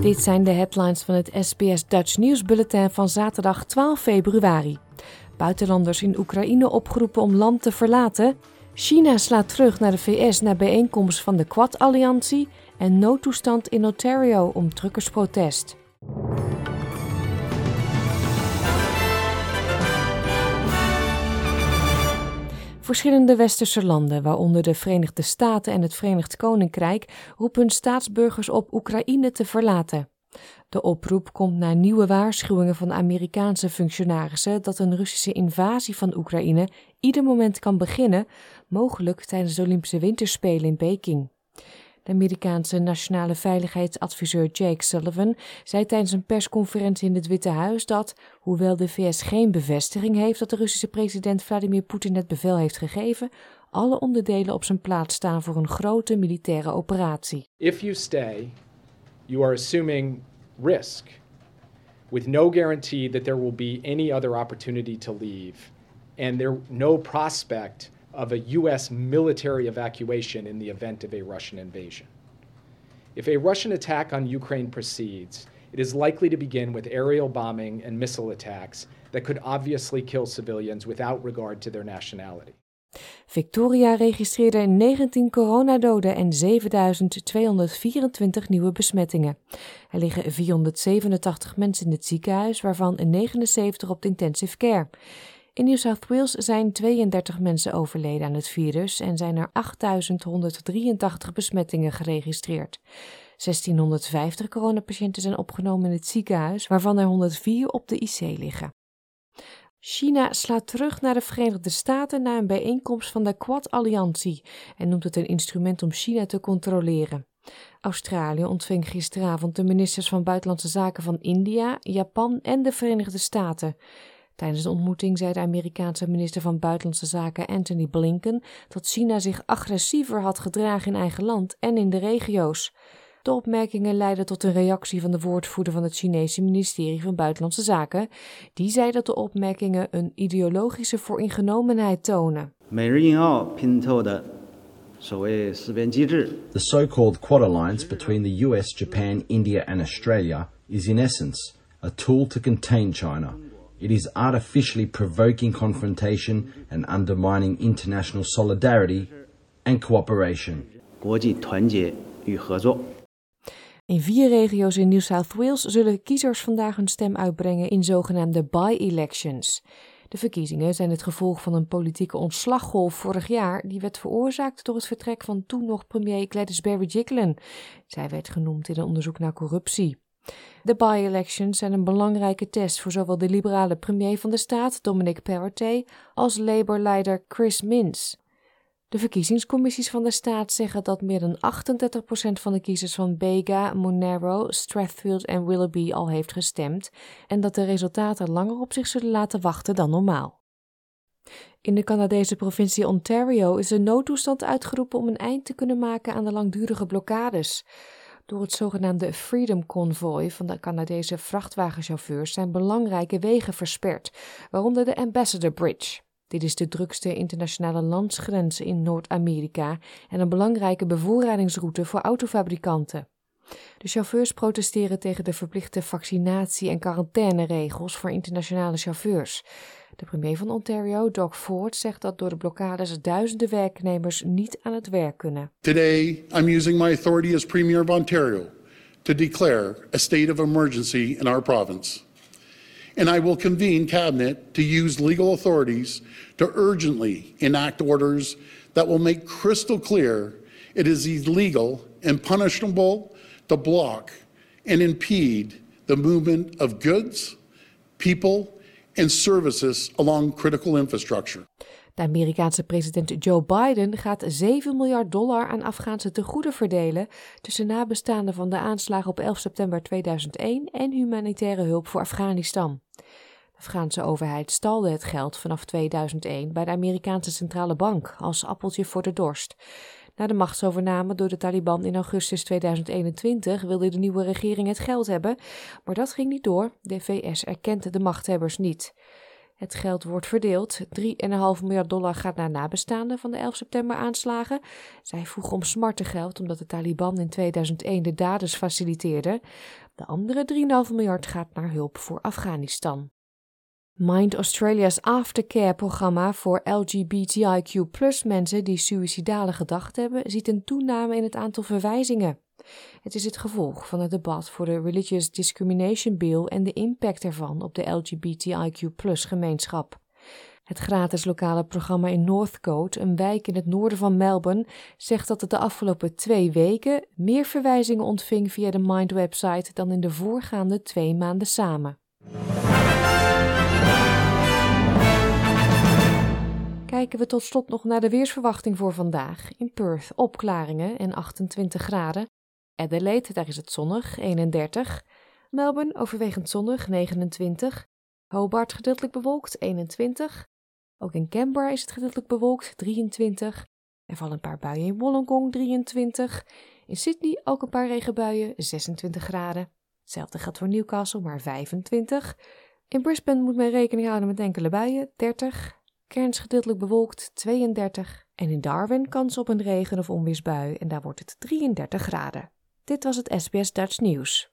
Dit 0.00 0.22
zijn 0.22 0.44
de 0.44 0.50
headlines 0.50 1.02
van 1.02 1.14
het 1.14 1.30
SBS 1.40 1.86
Dutch 1.86 2.16
nieuwsbulletin 2.16 2.90
van 2.90 3.08
zaterdag 3.08 3.64
12 3.64 4.00
februari. 4.00 4.78
Buitenlanders 5.36 6.02
in 6.02 6.18
Oekraïne 6.18 6.70
opgeroepen 6.70 7.22
om 7.22 7.34
land 7.34 7.62
te 7.62 7.72
verlaten. 7.72 8.36
China 8.74 9.16
slaat 9.16 9.48
terug 9.48 9.80
naar 9.80 9.90
de 9.90 9.98
VS 9.98 10.40
na 10.40 10.54
bijeenkomst 10.54 11.20
van 11.20 11.36
de 11.36 11.44
Quad-alliantie 11.44 12.48
en 12.78 12.98
noodtoestand 12.98 13.68
in 13.68 13.84
Ontario 13.84 14.50
om 14.54 14.74
truckersprotest. 14.74 15.76
Verschillende 22.90 23.36
westerse 23.36 23.84
landen, 23.84 24.22
waaronder 24.22 24.62
de 24.62 24.74
Verenigde 24.74 25.22
Staten 25.22 25.72
en 25.72 25.82
het 25.82 25.94
Verenigd 25.94 26.36
Koninkrijk, 26.36 27.32
roepen 27.36 27.70
staatsburgers 27.70 28.48
op 28.48 28.72
Oekraïne 28.72 29.32
te 29.32 29.44
verlaten. 29.44 30.08
De 30.68 30.82
oproep 30.82 31.32
komt 31.32 31.56
na 31.56 31.72
nieuwe 31.72 32.06
waarschuwingen 32.06 32.74
van 32.74 32.92
Amerikaanse 32.92 33.68
functionarissen 33.68 34.62
dat 34.62 34.78
een 34.78 34.96
Russische 34.96 35.32
invasie 35.32 35.96
van 35.96 36.16
Oekraïne 36.16 36.68
ieder 37.00 37.22
moment 37.22 37.58
kan 37.58 37.78
beginnen, 37.78 38.26
mogelijk 38.68 39.24
tijdens 39.24 39.54
de 39.54 39.62
Olympische 39.62 39.98
Winterspelen 39.98 40.64
in 40.64 40.76
Peking. 40.76 41.28
De 42.02 42.12
Amerikaanse 42.12 42.78
nationale 42.78 43.34
veiligheidsadviseur 43.34 44.46
Jake 44.46 44.84
Sullivan 44.84 45.36
zei 45.64 45.86
tijdens 45.86 46.12
een 46.12 46.24
persconferentie 46.24 47.08
in 47.08 47.14
het 47.14 47.26
Witte 47.26 47.48
Huis 47.48 47.86
dat, 47.86 48.14
hoewel 48.40 48.76
de 48.76 48.88
VS 48.88 49.22
geen 49.22 49.50
bevestiging 49.50 50.16
heeft 50.16 50.38
dat 50.38 50.50
de 50.50 50.56
Russische 50.56 50.88
president 50.88 51.42
Vladimir 51.42 51.82
Poetin 51.82 52.16
het 52.16 52.28
bevel 52.28 52.58
heeft 52.58 52.78
gegeven, 52.78 53.28
alle 53.70 54.00
onderdelen 54.00 54.54
op 54.54 54.64
zijn 54.64 54.80
plaats 54.80 55.14
staan 55.14 55.42
voor 55.42 55.56
een 55.56 55.68
grote 55.68 56.16
militaire 56.16 56.72
operatie. 56.72 57.48
If 57.56 57.80
you 57.80 57.94
stay, 57.94 58.50
you 59.26 59.44
are 59.44 59.52
assuming 59.52 60.22
risk 60.62 61.20
with 62.08 62.26
no 62.26 62.50
guarantee 62.50 63.10
that 63.10 63.24
there 63.24 63.40
will 63.40 63.54
be 63.54 63.80
any 63.82 64.12
other 64.12 64.36
opportunity 64.36 64.98
to 64.98 65.16
leave 65.20 65.70
and 66.18 66.38
there 66.38 66.56
no 66.68 66.96
prospect 66.96 67.90
of 68.12 68.32
a 68.32 68.38
U.S. 68.38 68.90
military 68.90 69.66
evacuation 69.66 70.46
in 70.46 70.58
the 70.58 70.68
event 70.68 71.04
of 71.04 71.14
a 71.14 71.22
Russian 71.22 71.58
invasion. 71.58 72.06
If 73.16 73.28
a 73.28 73.36
Russian 73.36 73.72
attack 73.72 74.12
on 74.12 74.26
Ukraine 74.26 74.70
proceeds, 74.70 75.46
it 75.72 75.80
is 75.80 75.94
likely 75.94 76.28
to 76.28 76.36
begin 76.36 76.72
with 76.72 76.86
aerial 76.90 77.28
bombing 77.28 77.82
and 77.84 77.98
missile 77.98 78.30
attacks 78.30 78.86
that 79.12 79.24
could 79.24 79.40
obviously 79.42 80.02
kill 80.02 80.26
civilians 80.26 80.86
without 80.86 81.24
regard 81.24 81.60
to 81.62 81.70
their 81.70 81.84
nationality. 81.84 82.52
Victoria 83.26 83.94
registreerde 83.94 84.58
19 84.58 85.30
coronadoden 85.30 86.14
en 86.14 86.32
7224 86.32 88.48
nieuwe 88.48 88.72
besmettingen. 88.72 89.38
Er 89.90 89.98
liggen 89.98 90.32
487 90.32 91.56
mensen 91.56 91.86
in 91.86 91.92
het 91.92 92.06
ziekenhuis, 92.06 92.60
waarvan 92.60 92.98
79 93.06 93.90
op 93.90 94.02
de 94.02 94.08
intensive 94.08 94.56
care. 94.56 94.88
In 95.52 95.64
New 95.64 95.76
South 95.76 96.06
Wales 96.06 96.30
zijn 96.30 96.72
32 96.72 97.38
mensen 97.38 97.72
overleden 97.72 98.26
aan 98.26 98.34
het 98.34 98.48
virus 98.48 99.00
en 99.00 99.16
zijn 99.16 99.36
er 99.36 99.50
8183 99.52 101.32
besmettingen 101.32 101.92
geregistreerd. 101.92 102.80
1650 103.36 104.48
coronapatiënten 104.48 105.22
zijn 105.22 105.38
opgenomen 105.38 105.86
in 105.86 105.92
het 105.92 106.06
ziekenhuis, 106.06 106.66
waarvan 106.66 106.98
er 106.98 107.06
104 107.06 107.68
op 107.68 107.88
de 107.88 107.98
IC 107.98 108.38
liggen. 108.38 108.74
China 109.78 110.32
slaat 110.32 110.66
terug 110.66 111.00
naar 111.00 111.14
de 111.14 111.20
Verenigde 111.20 111.70
Staten 111.70 112.22
na 112.22 112.38
een 112.38 112.46
bijeenkomst 112.46 113.10
van 113.10 113.24
de 113.24 113.36
Quad-alliantie 113.36 114.44
en 114.76 114.88
noemt 114.88 115.04
het 115.04 115.16
een 115.16 115.26
instrument 115.26 115.82
om 115.82 115.92
China 115.92 116.26
te 116.26 116.40
controleren. 116.40 117.26
Australië 117.80 118.44
ontving 118.44 118.88
gisteravond 118.88 119.56
de 119.56 119.64
ministers 119.64 120.08
van 120.08 120.22
Buitenlandse 120.22 120.68
Zaken 120.68 121.02
van 121.02 121.18
India, 121.20 121.76
Japan 121.80 122.38
en 122.42 122.62
de 122.62 122.72
Verenigde 122.72 123.18
Staten. 123.18 123.76
Tijdens 124.40 124.62
de 124.62 124.70
ontmoeting 124.70 125.18
zei 125.18 125.32
de 125.32 125.40
Amerikaanse 125.40 126.08
minister 126.08 126.40
van 126.40 126.58
Buitenlandse 126.58 127.06
Zaken 127.06 127.46
Anthony 127.46 127.86
Blinken 127.86 128.42
dat 128.68 128.86
China 128.86 129.18
zich 129.18 129.42
agressiever 129.46 130.22
had 130.22 130.38
gedragen 130.38 130.94
in 130.94 131.00
eigen 131.00 131.24
land 131.24 131.56
en 131.58 131.76
in 131.76 131.90
de 131.90 131.98
regio's. 131.98 132.74
De 133.22 133.32
opmerkingen 133.32 133.94
leidden 133.94 134.26
tot 134.26 134.44
een 134.44 134.52
reactie 134.52 135.00
van 135.00 135.10
de 135.10 135.18
woordvoerder 135.18 135.72
van 135.72 135.82
het 135.82 135.96
Chinese 135.96 136.42
ministerie 136.42 137.02
van 137.02 137.14
Buitenlandse 137.14 137.62
Zaken. 137.62 138.08
Die 138.54 138.70
zei 138.70 138.90
dat 138.90 139.06
de 139.06 139.14
opmerkingen 139.14 139.88
een 139.90 140.12
ideologische 140.14 140.98
vooringenomenheid 140.98 142.04
tonen. 142.04 142.52
The 146.52 146.58
so-called 146.58 147.18
Quad 147.18 147.42
Alliance 147.42 147.86
between 147.86 148.22
the 148.22 148.44
US, 148.44 148.78
Japan, 148.78 149.24
India 149.26 149.64
and 149.64 149.80
Australia 149.80 150.50
is 150.66 150.86
in 150.86 150.98
essence 150.98 151.52
a 151.84 151.90
tool 151.94 152.26
to 152.26 152.40
contain 152.40 152.92
China. 152.92 153.34
It 153.80 153.90
is 153.90 154.12
artificially 154.14 154.86
provoking 154.86 155.52
confrontation 155.52 156.52
and 156.68 156.88
undermining 156.88 157.58
international 157.60 158.24
solidarity 158.24 159.08
and 159.62 159.84
cooperation. 159.84 160.68
In 163.86 164.00
vier 164.00 164.28
regio's 164.28 164.76
in 164.76 164.88
New 164.88 165.00
South 165.00 165.34
Wales 165.34 165.60
zullen 165.60 166.02
kiezers 166.02 166.40
vandaag 166.40 166.76
hun 166.76 166.88
stem 166.88 167.16
uitbrengen 167.16 167.68
in 167.68 167.84
zogenaamde 167.84 168.44
by-elections. 168.44 169.62
De 170.08 170.18
verkiezingen 170.18 170.74
zijn 170.74 170.90
het 170.90 171.02
gevolg 171.02 171.42
van 171.42 171.54
een 171.54 171.66
politieke 171.66 172.16
ontslaggolf 172.16 172.94
vorig 172.94 173.26
jaar, 173.26 173.64
die 173.68 173.80
werd 173.80 173.98
veroorzaakt 173.98 174.64
door 174.64 174.74
het 174.74 174.86
vertrek 174.86 175.24
van 175.24 175.46
toen 175.46 175.64
nog 175.64 175.86
premier 175.86 176.26
Gladys 176.28 176.60
Berejiklian. 176.60 177.36
Zij 177.86 178.08
werd 178.08 178.28
genoemd 178.28 178.68
in 178.68 178.76
een 178.78 178.84
onderzoek 178.84 179.18
naar 179.18 179.32
corruptie. 179.32 179.96
De 180.62 180.76
by-elections 180.76 181.58
zijn 181.58 181.72
een 181.72 181.84
belangrijke 181.84 182.50
test 182.50 182.80
voor 182.80 182.92
zowel 182.92 183.18
de 183.18 183.28
liberale 183.28 183.76
premier 183.76 184.18
van 184.18 184.30
de 184.30 184.36
staat, 184.36 184.82
Dominic 184.82 185.22
Perrottet, 185.22 185.90
als 186.14 186.38
Labour-leider 186.38 187.24
Chris 187.28 187.62
Minns. 187.62 188.18
De 188.88 188.98
verkiezingscommissies 188.98 189.90
van 189.90 190.02
de 190.02 190.10
staat 190.10 190.52
zeggen 190.52 190.84
dat 190.84 191.00
meer 191.00 191.20
dan 191.20 191.36
38% 191.36 191.38
van 192.32 192.52
de 192.52 192.60
kiezers 192.60 192.94
van 192.94 193.16
Bega, 193.16 193.74
Monero, 193.74 194.50
Strathfield 194.50 195.26
en 195.26 195.46
Willoughby 195.46 195.92
al 195.92 196.08
heeft 196.08 196.32
gestemd 196.32 196.90
en 197.26 197.40
dat 197.40 197.54
de 197.54 197.64
resultaten 197.64 198.30
langer 198.30 198.60
op 198.60 198.72
zich 198.72 198.86
zullen 198.86 199.10
laten 199.10 199.40
wachten 199.40 199.74
dan 199.74 199.90
normaal. 199.90 200.40
In 201.60 201.74
de 201.74 201.84
Canadese 201.84 202.36
provincie 202.36 202.88
Ontario 202.88 203.56
is 203.56 203.70
een 203.70 203.82
noodtoestand 203.82 204.44
uitgeroepen 204.44 204.98
om 204.98 205.08
een 205.08 205.16
eind 205.16 205.44
te 205.44 205.54
kunnen 205.54 205.78
maken 205.78 206.14
aan 206.14 206.24
de 206.24 206.32
langdurige 206.32 206.86
blokkades. 206.86 207.64
Door 208.30 208.40
het 208.40 208.52
zogenaamde 208.52 209.12
Freedom 209.12 209.66
Convoy 209.66 210.30
van 210.30 210.46
de 210.46 210.60
Canadese 210.60 211.18
vrachtwagenchauffeurs 211.18 212.32
zijn 212.32 212.52
belangrijke 212.52 213.18
wegen 213.18 213.52
versperd, 213.52 214.12
waaronder 214.50 214.84
de 214.84 214.96
Ambassador 214.96 215.50
Bridge. 215.50 216.00
Dit 216.26 216.42
is 216.42 216.54
de 216.54 216.68
drukste 216.68 217.14
internationale 217.14 217.82
landsgrens 217.82 218.60
in 218.60 218.82
Noord-Amerika 218.82 219.78
en 220.08 220.20
een 220.20 220.28
belangrijke 220.28 220.86
bevoorradingsroute 220.86 221.84
voor 221.84 222.00
autofabrikanten. 222.00 223.08
De 223.78 223.88
chauffeurs 223.88 224.32
protesteren 224.32 224.98
tegen 224.98 225.24
de 225.24 225.32
verplichte 225.32 225.82
vaccinatie- 225.82 226.68
en 226.68 226.78
quarantaineregels 226.78 227.96
voor 227.96 228.10
internationale 228.10 228.76
chauffeurs. 228.76 229.42
De 229.96 230.04
premier 230.06 230.36
van 230.36 230.50
Ontario, 230.50 231.10
Doug 231.10 231.38
Ford, 231.38 231.76
zegt 231.76 232.00
dat 232.00 232.18
door 232.18 232.28
de 232.28 232.36
blokkades 232.36 233.00
duizenden 233.00 233.50
werknemers 233.50 234.22
niet 234.26 234.58
aan 234.62 234.72
het 234.72 234.88
werk 234.88 235.16
kunnen. 235.18 235.50
Today, 235.60 236.24
I'm 236.36 236.48
using 236.48 236.78
my 236.78 236.88
authority 236.88 237.34
as 237.34 237.46
Premier 237.46 237.80
of 237.80 237.88
Ontario 237.88 238.46
to 239.02 239.14
declare 239.14 239.76
a 239.94 239.98
state 239.98 240.30
of 240.30 240.38
emergency 240.38 241.16
in 241.18 241.26
our 241.26 241.42
province. 241.42 242.00
And 242.96 243.08
I 243.08 243.20
will 243.20 243.36
convene 243.36 243.84
cabinet 243.84 244.54
to 244.54 244.62
use 244.62 245.04
legal 245.04 245.32
authorities 245.32 246.02
to 246.36 246.50
urgently 246.54 247.34
enact 247.38 247.80
orders 247.80 248.36
that 248.72 248.86
will 248.86 248.98
make 248.98 249.24
crystal 249.24 249.78
clear 249.78 250.34
it 250.74 250.86
is 250.86 251.06
illegal 251.06 251.80
and 252.04 252.20
punishable 252.20 253.16
to 253.46 253.56
block 253.56 254.10
and 254.66 254.80
impede 254.80 255.54
the 255.84 255.96
movement 255.96 256.60
of 256.60 256.78
goods, 256.78 257.36
people 257.96 258.60
and 258.96 259.10
services 259.10 259.90
along 259.96 260.34
critical 260.34 260.76
infrastructure. 260.76 261.46
De 261.94 262.02
Amerikaanse 262.02 262.62
president 262.62 263.24
Joe 263.24 263.42
Biden 263.42 263.96
gaat 263.96 264.24
7 264.26 264.76
miljard 264.76 265.12
dollar 265.12 265.48
aan 265.48 265.62
Afghaanse 265.62 266.10
tegoeden 266.10 266.52
verdelen 266.52 267.08
tussen 267.40 267.66
nabestaanden 267.66 268.34
van 268.34 268.48
de 268.48 268.58
aanslagen 268.58 269.10
op 269.10 269.20
11 269.20 269.38
september 269.38 269.82
2001 269.82 270.66
en 270.66 270.92
humanitaire 270.92 271.62
hulp 271.62 271.86
voor 271.86 272.00
Afghanistan. 272.00 272.80
De 272.94 273.02
Afghaanse 273.58 274.02
overheid 274.02 274.50
stalde 274.50 274.90
het 274.90 275.04
geld 275.04 275.36
vanaf 275.36 275.64
2001 275.64 276.52
bij 276.52 276.64
de 276.64 276.70
Amerikaanse 276.70 277.30
centrale 277.30 277.76
bank 277.76 278.14
als 278.18 278.44
appeltje 278.44 278.84
voor 278.84 279.02
de 279.02 279.12
dorst. 279.12 279.56
Na 280.20 280.26
de 280.26 280.34
machtsovername 280.34 281.14
door 281.14 281.28
de 281.28 281.36
Taliban 281.36 281.84
in 281.84 281.94
augustus 281.94 282.44
2021 282.44 283.62
wilde 283.62 283.88
de 283.88 283.98
nieuwe 283.98 284.22
regering 284.22 284.68
het 284.68 284.78
geld 284.78 285.06
hebben, 285.06 285.36
maar 285.84 285.94
dat 285.94 286.12
ging 286.12 286.28
niet 286.28 286.42
door. 286.42 286.72
De 286.82 287.00
VS 287.00 287.44
erkent 287.44 287.92
de 287.92 288.00
machthebbers 288.00 288.58
niet. 288.58 288.94
Het 289.54 289.74
geld 289.74 290.04
wordt 290.04 290.26
verdeeld. 290.26 290.80
3,5 290.80 290.86
miljard 291.62 291.90
dollar 291.90 292.14
gaat 292.14 292.36
naar 292.36 292.50
nabestaanden 292.50 293.18
van 293.18 293.30
de 293.30 293.38
11 293.38 293.56
september 293.56 293.96
aanslagen. 293.96 294.60
Zij 295.02 295.26
vroegen 295.26 295.52
om 295.52 295.62
smartengeld 295.62 296.40
omdat 296.40 296.58
de 296.58 296.66
Taliban 296.66 297.18
in 297.18 297.28
2001 297.28 298.02
de 298.02 298.14
daders 298.14 298.54
faciliteerde. 298.54 299.40
De 299.94 300.06
andere 300.06 300.44
3,5 300.88 300.94
miljard 300.94 301.26
gaat 301.26 301.54
naar 301.54 301.72
hulp 301.72 301.98
voor 301.98 302.20
Afghanistan. 302.20 303.10
Mind 304.02 304.34
Australia's 304.34 305.00
aftercare-programma 305.00 306.32
voor 306.32 306.60
LGBTIQ 306.64 307.80
mensen 308.24 308.64
die 308.64 308.76
suïcidale 308.76 309.52
gedachten 309.52 310.02
hebben, 310.02 310.30
ziet 310.30 310.48
een 310.48 310.64
toename 310.64 311.16
in 311.16 311.22
het 311.22 311.36
aantal 311.36 311.62
verwijzingen. 311.62 312.38
Het 313.00 313.14
is 313.14 313.24
het 313.24 313.36
gevolg 313.36 313.88
van 313.88 314.00
het 314.00 314.10
debat 314.10 314.50
voor 314.50 314.66
de 314.66 314.80
Religious 314.80 315.30
Discrimination 315.30 316.16
Bill 316.16 316.44
en 316.44 316.62
de 316.62 316.72
impact 316.72 317.24
ervan 317.24 317.62
op 317.62 317.74
de 317.74 317.82
LGBTIQ 317.82 318.92
gemeenschap. 319.28 319.98
Het 320.64 320.78
gratis 320.78 321.24
lokale 321.24 321.64
programma 321.64 322.08
in 322.08 322.24
Northcote, 322.24 323.00
een 323.00 323.16
wijk 323.16 323.48
in 323.48 323.54
het 323.54 323.66
noorden 323.66 323.98
van 323.98 324.16
Melbourne, 324.16 324.66
zegt 324.96 325.28
dat 325.28 325.40
het 325.40 325.50
de 325.50 325.58
afgelopen 325.58 326.14
twee 326.14 326.52
weken 326.52 327.06
meer 327.14 327.44
verwijzingen 327.44 328.04
ontving 328.04 328.52
via 328.52 328.70
de 328.70 328.78
Mind-website 328.78 329.72
dan 329.72 329.92
in 329.92 330.00
de 330.00 330.10
voorgaande 330.10 330.82
twee 330.82 331.14
maanden 331.14 331.46
samen. 331.46 331.98
Kijken 337.00 337.18
we 337.18 337.26
tot 337.26 337.42
slot 337.42 337.68
nog 337.68 337.84
naar 337.84 338.00
de 338.00 338.08
weersverwachting 338.08 338.76
voor 338.76 338.92
vandaag. 338.92 339.50
In 339.56 339.72
Perth 339.72 340.12
opklaringen 340.16 340.98
en 340.98 341.14
28 341.14 341.82
graden. 341.82 342.28
Adelaide, 342.74 343.32
daar 343.32 343.48
is 343.48 343.56
het 343.56 343.70
zonnig, 343.72 344.18
31. 344.18 345.04
Melbourne 345.50 345.94
overwegend 345.94 346.48
zonnig, 346.48 346.88
29. 346.88 347.86
Hobart 348.26 348.72
gedeeltelijk 348.72 349.12
bewolkt, 349.12 349.62
21. 349.62 350.46
Ook 350.98 351.12
in 351.12 351.28
Canberra 351.28 351.70
is 351.70 351.80
het 351.80 351.92
gedeeltelijk 351.92 352.28
bewolkt, 352.28 352.76
23. 352.76 353.66
Er 354.06 354.16
vallen 354.16 354.32
een 354.32 354.40
paar 354.40 354.58
buien 354.58 354.86
in 354.86 354.98
Wollongong, 354.98 355.52
23. 355.52 356.46
In 356.86 356.96
Sydney 356.96 357.40
ook 357.44 357.62
een 357.62 357.68
paar 357.68 357.86
regenbuien, 357.86 358.54
26 358.56 359.22
graden. 359.22 359.72
Hetzelfde 360.00 360.38
geldt 360.38 360.58
voor 360.58 360.68
Newcastle, 360.68 361.20
maar 361.20 361.40
25. 361.40 362.36
In 362.88 363.02
Brisbane 363.02 363.40
moet 363.40 363.56
men 363.56 363.70
rekening 363.70 364.06
houden 364.06 364.28
met 364.28 364.40
enkele 364.40 364.68
buien, 364.68 365.10
30. 365.16 365.79
Cairns 366.10 366.38
gedeeltelijk 366.38 366.78
bewolkt, 366.78 367.30
32. 367.34 368.26
En 368.34 368.50
in 368.50 368.60
Darwin 368.60 369.08
kans 369.08 369.38
op 369.38 369.48
een 369.48 369.62
regen- 369.62 369.98
of 369.98 370.10
onweersbui 370.10 370.74
en 370.74 370.88
daar 370.88 371.00
wordt 371.00 371.18
het 371.18 371.36
33 371.38 372.02
graden. 372.02 372.50
Dit 372.84 373.04
was 373.04 373.16
het 373.16 373.34
SBS 373.36 373.72
Dutch 373.72 373.98
Nieuws. 373.98 374.49